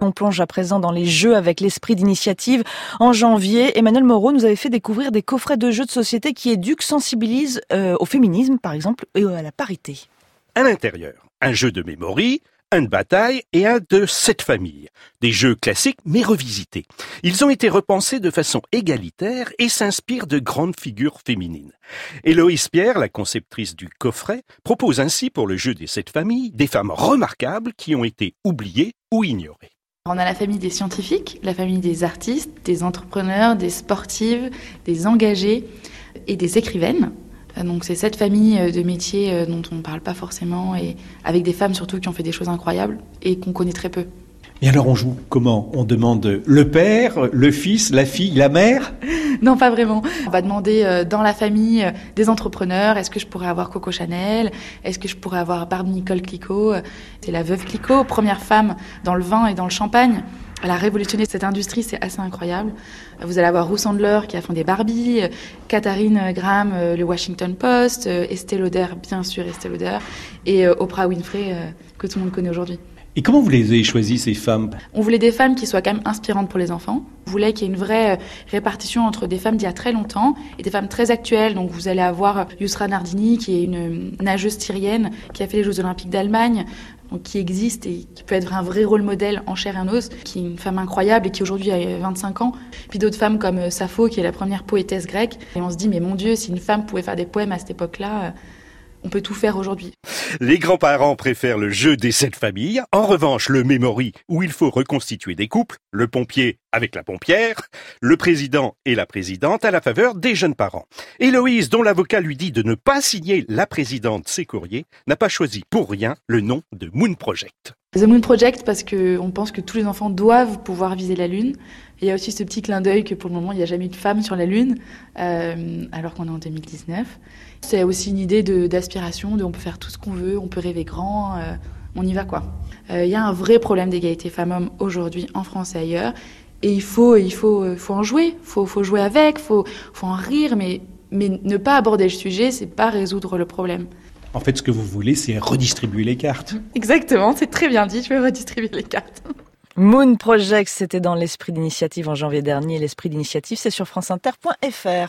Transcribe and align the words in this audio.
On 0.00 0.12
plonge 0.12 0.40
à 0.40 0.46
présent 0.46 0.80
dans 0.80 0.92
les 0.92 1.04
jeux 1.04 1.36
avec 1.36 1.60
l'esprit 1.60 1.94
d'initiative. 1.94 2.62
En 3.00 3.12
janvier, 3.12 3.78
Emmanuel 3.78 4.04
Moreau 4.04 4.32
nous 4.32 4.44
avait 4.44 4.56
fait 4.56 4.70
découvrir 4.70 5.12
des 5.12 5.22
coffrets 5.22 5.58
de 5.58 5.70
jeux 5.70 5.84
de 5.84 5.90
société 5.90 6.32
qui 6.32 6.50
éduquent, 6.50 6.82
sensibilisent 6.82 7.60
euh, 7.72 7.96
au 8.00 8.06
féminisme, 8.06 8.58
par 8.58 8.72
exemple, 8.72 9.04
et 9.14 9.24
à 9.24 9.42
la 9.42 9.52
parité. 9.52 10.06
À 10.54 10.62
l'intérieur, 10.62 11.26
un 11.42 11.52
jeu 11.52 11.70
de 11.70 11.82
mémoire, 11.82 12.16
un 12.72 12.82
de 12.82 12.88
bataille 12.88 13.42
et 13.52 13.66
un 13.66 13.78
de 13.90 14.06
sept 14.06 14.42
familles. 14.42 14.88
Des 15.20 15.32
jeux 15.32 15.54
classiques 15.54 15.98
mais 16.04 16.22
revisités. 16.22 16.86
Ils 17.22 17.44
ont 17.44 17.50
été 17.50 17.68
repensés 17.68 18.20
de 18.20 18.30
façon 18.30 18.62
égalitaire 18.72 19.50
et 19.58 19.68
s'inspirent 19.68 20.26
de 20.26 20.38
grandes 20.38 20.78
figures 20.78 21.20
féminines. 21.26 21.72
Héloïse 22.24 22.68
Pierre, 22.68 22.98
la 22.98 23.08
conceptrice 23.08 23.74
du 23.74 23.88
coffret, 23.88 24.44
propose 24.64 25.00
ainsi 25.00 25.30
pour 25.30 25.46
le 25.46 25.56
jeu 25.56 25.74
des 25.74 25.86
sept 25.88 26.10
familles 26.10 26.52
des 26.52 26.68
femmes 26.68 26.92
remarquables 26.92 27.72
qui 27.74 27.94
ont 27.94 28.04
été 28.04 28.34
oubliées 28.44 28.92
ou 29.12 29.24
ignorées. 29.24 29.72
On 30.12 30.18
a 30.18 30.24
la 30.24 30.34
famille 30.34 30.58
des 30.58 30.70
scientifiques, 30.70 31.38
la 31.44 31.54
famille 31.54 31.78
des 31.78 32.02
artistes, 32.02 32.50
des 32.64 32.82
entrepreneurs, 32.82 33.54
des 33.54 33.70
sportives, 33.70 34.50
des 34.84 35.06
engagés 35.06 35.68
et 36.26 36.34
des 36.34 36.58
écrivaines. 36.58 37.12
Euh, 37.56 37.62
donc 37.62 37.84
c'est 37.84 37.94
cette 37.94 38.16
famille 38.16 38.58
euh, 38.58 38.72
de 38.72 38.82
métiers 38.82 39.32
euh, 39.32 39.46
dont 39.46 39.62
on 39.70 39.76
ne 39.76 39.82
parle 39.82 40.00
pas 40.00 40.14
forcément 40.14 40.74
et 40.74 40.96
avec 41.22 41.44
des 41.44 41.52
femmes 41.52 41.74
surtout 41.74 42.00
qui 42.00 42.08
ont 42.08 42.12
fait 42.12 42.24
des 42.24 42.32
choses 42.32 42.48
incroyables 42.48 42.98
et 43.22 43.38
qu'on 43.38 43.52
connaît 43.52 43.72
très 43.72 43.88
peu. 43.88 44.06
Et 44.62 44.68
alors 44.68 44.88
on 44.88 44.94
joue 44.94 45.16
comment? 45.30 45.70
On 45.72 45.84
demande 45.84 46.42
le 46.44 46.70
père, 46.70 47.28
le 47.32 47.50
fils, 47.50 47.90
la 47.92 48.04
fille, 48.04 48.32
la 48.32 48.50
mère? 48.50 48.92
Non, 49.40 49.56
pas 49.56 49.70
vraiment. 49.70 50.02
On 50.26 50.30
va 50.30 50.42
demander 50.42 50.82
euh, 50.84 51.04
dans 51.04 51.22
la 51.22 51.32
famille 51.32 51.82
euh, 51.82 51.92
des 52.14 52.28
entrepreneurs, 52.28 52.98
est-ce 52.98 53.10
que 53.10 53.18
je 53.18 53.26
pourrais 53.26 53.46
avoir 53.46 53.70
Coco 53.70 53.90
Chanel? 53.90 54.50
Est-ce 54.84 54.98
que 54.98 55.08
je 55.08 55.16
pourrais 55.16 55.38
avoir 55.38 55.66
Barbie 55.66 55.92
Nicole 55.92 56.20
Clicquot? 56.20 56.74
C'est 57.22 57.32
la 57.32 57.42
veuve 57.42 57.64
Clicquot, 57.64 58.04
première 58.04 58.42
femme 58.42 58.76
dans 59.02 59.14
le 59.14 59.22
vin 59.22 59.46
et 59.46 59.54
dans 59.54 59.64
le 59.64 59.70
champagne. 59.70 60.24
Elle 60.62 60.70
a 60.70 60.76
révolutionné 60.76 61.24
cette 61.24 61.44
industrie, 61.44 61.82
c'est 61.82 62.02
assez 62.04 62.20
incroyable. 62.20 62.72
Vous 63.22 63.38
allez 63.38 63.46
avoir 63.46 63.68
Ruth 63.68 63.78
Sandler 63.78 64.20
qui 64.28 64.36
a 64.36 64.42
fondé 64.42 64.62
Barbie, 64.62 65.20
Katharine 65.68 66.32
Graham, 66.34 66.72
euh, 66.74 66.96
le 66.96 67.04
Washington 67.04 67.54
Post, 67.54 68.06
Estée 68.06 68.58
Lauder, 68.58 68.86
bien 69.02 69.22
sûr 69.22 69.46
Estée 69.46 69.68
Lauder, 69.68 69.98
et 70.46 70.68
Oprah 70.68 71.08
Winfrey 71.08 71.56
que 71.98 72.06
tout 72.06 72.18
le 72.18 72.26
monde 72.26 72.34
connaît 72.34 72.50
aujourd'hui. 72.50 72.78
Et 73.16 73.22
comment 73.22 73.40
vous 73.40 73.50
les 73.50 73.66
avez 73.72 73.82
choisies, 73.82 74.18
ces 74.18 74.34
femmes? 74.34 74.70
On 74.94 75.00
voulait 75.00 75.18
des 75.18 75.32
femmes 75.32 75.56
qui 75.56 75.66
soient 75.66 75.82
quand 75.82 75.94
même 75.94 76.02
inspirantes 76.04 76.48
pour 76.48 76.60
les 76.60 76.70
enfants. 76.70 77.04
On 77.26 77.30
voulait 77.30 77.52
qu'il 77.52 77.66
y 77.66 77.70
ait 77.70 77.74
une 77.74 77.78
vraie 77.78 78.12
euh, 78.12 78.20
répartition 78.52 79.04
entre 79.04 79.26
des 79.26 79.38
femmes 79.38 79.56
d'il 79.56 79.64
y 79.64 79.68
a 79.68 79.72
très 79.72 79.92
longtemps 79.92 80.36
et 80.58 80.62
des 80.62 80.70
femmes 80.70 80.86
très 80.86 81.10
actuelles. 81.10 81.54
Donc 81.54 81.70
vous 81.70 81.88
allez 81.88 82.02
avoir 82.02 82.46
Yusra 82.60 82.86
Nardini, 82.86 83.36
qui 83.36 83.56
est 83.56 83.64
une 83.64 84.12
nageuse 84.20 84.58
syrienne 84.58 85.10
qui 85.34 85.42
a 85.42 85.48
fait 85.48 85.56
les 85.56 85.64
Jeux 85.64 85.80
Olympiques 85.80 86.10
d'Allemagne, 86.10 86.66
qui 87.18 87.38
existe 87.38 87.86
et 87.86 88.06
qui 88.14 88.22
peut 88.22 88.34
être 88.34 88.54
un 88.54 88.62
vrai 88.62 88.84
rôle 88.84 89.02
modèle 89.02 89.42
en 89.46 89.54
chair 89.54 89.76
et 89.76 89.78
en 89.78 89.88
os, 89.88 90.08
qui 90.24 90.38
est 90.38 90.42
une 90.42 90.58
femme 90.58 90.78
incroyable 90.78 91.26
et 91.26 91.30
qui 91.30 91.42
aujourd'hui 91.42 91.70
a 91.70 91.98
25 91.98 92.42
ans. 92.42 92.52
Puis 92.88 92.98
d'autres 92.98 93.16
femmes 93.18 93.38
comme 93.38 93.58
euh, 93.58 93.70
Sappho, 93.70 94.08
qui 94.08 94.20
est 94.20 94.22
la 94.22 94.32
première 94.32 94.64
poétesse 94.64 95.06
grecque. 95.06 95.38
Et 95.56 95.60
on 95.60 95.70
se 95.70 95.76
dit, 95.76 95.88
mais 95.88 96.00
mon 96.00 96.14
Dieu, 96.14 96.36
si 96.36 96.50
une 96.50 96.58
femme 96.58 96.86
pouvait 96.86 97.02
faire 97.02 97.16
des 97.16 97.26
poèmes 97.26 97.52
à 97.52 97.58
cette 97.58 97.70
époque-là, 97.70 98.22
euh, 98.22 98.30
on 99.02 99.08
peut 99.08 99.20
tout 99.20 99.34
faire 99.34 99.56
aujourd'hui. 99.56 99.92
Les 100.40 100.58
grands-parents 100.58 101.16
préfèrent 101.16 101.58
le 101.58 101.70
jeu 101.70 101.96
des 101.96 102.12
sept 102.12 102.36
familles. 102.36 102.82
En 102.92 103.06
revanche, 103.06 103.48
le 103.48 103.64
memory, 103.64 104.12
où 104.28 104.42
il 104.42 104.52
faut 104.52 104.70
reconstituer 104.70 105.34
des 105.34 105.48
couples, 105.48 105.76
le 105.90 106.08
pompier 106.08 106.58
avec 106.72 106.94
la 106.94 107.02
pompière, 107.02 107.62
le 108.00 108.16
président 108.16 108.76
et 108.84 108.94
la 108.94 109.06
présidente 109.06 109.64
à 109.64 109.70
la 109.70 109.80
faveur 109.80 110.14
des 110.14 110.34
jeunes 110.34 110.54
parents. 110.54 110.86
Héloïse, 111.18 111.68
dont 111.68 111.82
l'avocat 111.82 112.20
lui 112.20 112.36
dit 112.36 112.52
de 112.52 112.62
ne 112.62 112.74
pas 112.74 113.00
signer 113.00 113.44
la 113.48 113.66
présidente 113.66 114.28
ses 114.28 114.44
courriers, 114.44 114.86
n'a 115.06 115.16
pas 115.16 115.28
choisi 115.28 115.62
pour 115.70 115.90
rien 115.90 116.16
le 116.26 116.40
nom 116.40 116.62
de 116.72 116.90
Moon 116.92 117.14
Project. 117.14 117.74
The 117.98 118.04
Moon 118.04 118.20
Project 118.20 118.62
parce 118.64 118.84
qu'on 118.84 119.32
pense 119.34 119.50
que 119.50 119.60
tous 119.60 119.76
les 119.76 119.84
enfants 119.84 120.10
doivent 120.10 120.62
pouvoir 120.62 120.94
viser 120.94 121.16
la 121.16 121.26
Lune. 121.26 121.56
il 122.00 122.06
y 122.06 122.12
a 122.12 122.14
aussi 122.14 122.30
ce 122.30 122.44
petit 122.44 122.62
clin 122.62 122.80
d'œil 122.80 123.02
que 123.02 123.16
pour 123.16 123.28
le 123.28 123.34
moment, 123.34 123.50
il 123.50 123.56
n'y 123.56 123.64
a 123.64 123.66
jamais 123.66 123.86
eu 123.86 123.88
de 123.88 123.96
femme 123.96 124.22
sur 124.22 124.36
la 124.36 124.46
Lune, 124.46 124.76
euh, 125.18 125.86
alors 125.90 126.14
qu'on 126.14 126.26
est 126.26 126.30
en 126.30 126.38
2019. 126.38 127.18
C'est 127.62 127.82
aussi 127.82 128.10
une 128.10 128.18
idée 128.18 128.44
d'aspiration, 128.44 129.36
on 129.42 129.50
peut 129.50 129.58
faire 129.58 129.80
tout 129.80 129.90
ce 129.90 129.98
qu'on 129.98 130.12
veut, 130.12 130.38
on 130.38 130.46
peut 130.46 130.60
rêver 130.60 130.84
grand, 130.84 131.36
euh, 131.38 131.54
on 131.96 132.06
y 132.06 132.12
va 132.12 132.22
quoi. 132.22 132.44
Euh, 132.90 133.04
il 133.04 133.10
y 133.10 133.16
a 133.16 133.26
un 133.26 133.32
vrai 133.32 133.58
problème 133.58 133.90
d'égalité 133.90 134.30
femmes-hommes 134.30 134.70
aujourd'hui 134.78 135.26
en 135.34 135.42
France 135.42 135.74
et 135.74 135.78
ailleurs. 135.78 136.14
Et 136.62 136.72
il 136.72 136.82
faut, 136.82 137.16
il 137.16 137.32
faut, 137.32 137.74
faut 137.74 137.94
en 137.94 138.04
jouer, 138.04 138.36
il 138.40 138.46
faut, 138.46 138.66
faut 138.66 138.84
jouer 138.84 139.00
avec, 139.00 139.40
il 139.40 139.42
faut, 139.42 139.64
faut 139.92 140.06
en 140.06 140.14
rire, 140.14 140.54
mais, 140.54 140.80
mais 141.10 141.40
ne 141.42 141.56
pas 141.56 141.76
aborder 141.76 142.04
le 142.04 142.10
sujet, 142.10 142.52
c'est 142.52 142.68
pas 142.68 142.88
résoudre 142.88 143.36
le 143.36 143.46
problème. 143.46 143.88
En 144.32 144.40
fait, 144.40 144.56
ce 144.56 144.62
que 144.62 144.70
vous 144.70 144.84
voulez, 144.84 145.14
c'est 145.14 145.38
redistribuer 145.38 146.04
les 146.04 146.16
cartes. 146.16 146.54
Exactement, 146.74 147.34
c'est 147.36 147.48
très 147.48 147.68
bien 147.68 147.86
dit, 147.86 148.02
je 148.02 148.14
veux 148.14 148.22
redistribuer 148.22 148.70
les 148.72 148.84
cartes. 148.84 149.22
Moon 149.76 150.16
Project, 150.16 150.68
c'était 150.68 151.00
dans 151.00 151.14
l'esprit 151.14 151.52
d'initiative 151.52 152.08
en 152.08 152.14
janvier 152.14 152.42
dernier. 152.42 152.78
L'esprit 152.78 153.08
d'initiative, 153.08 153.56
c'est 153.56 153.70
sur 153.70 153.88
franceinter.fr. 153.88 155.08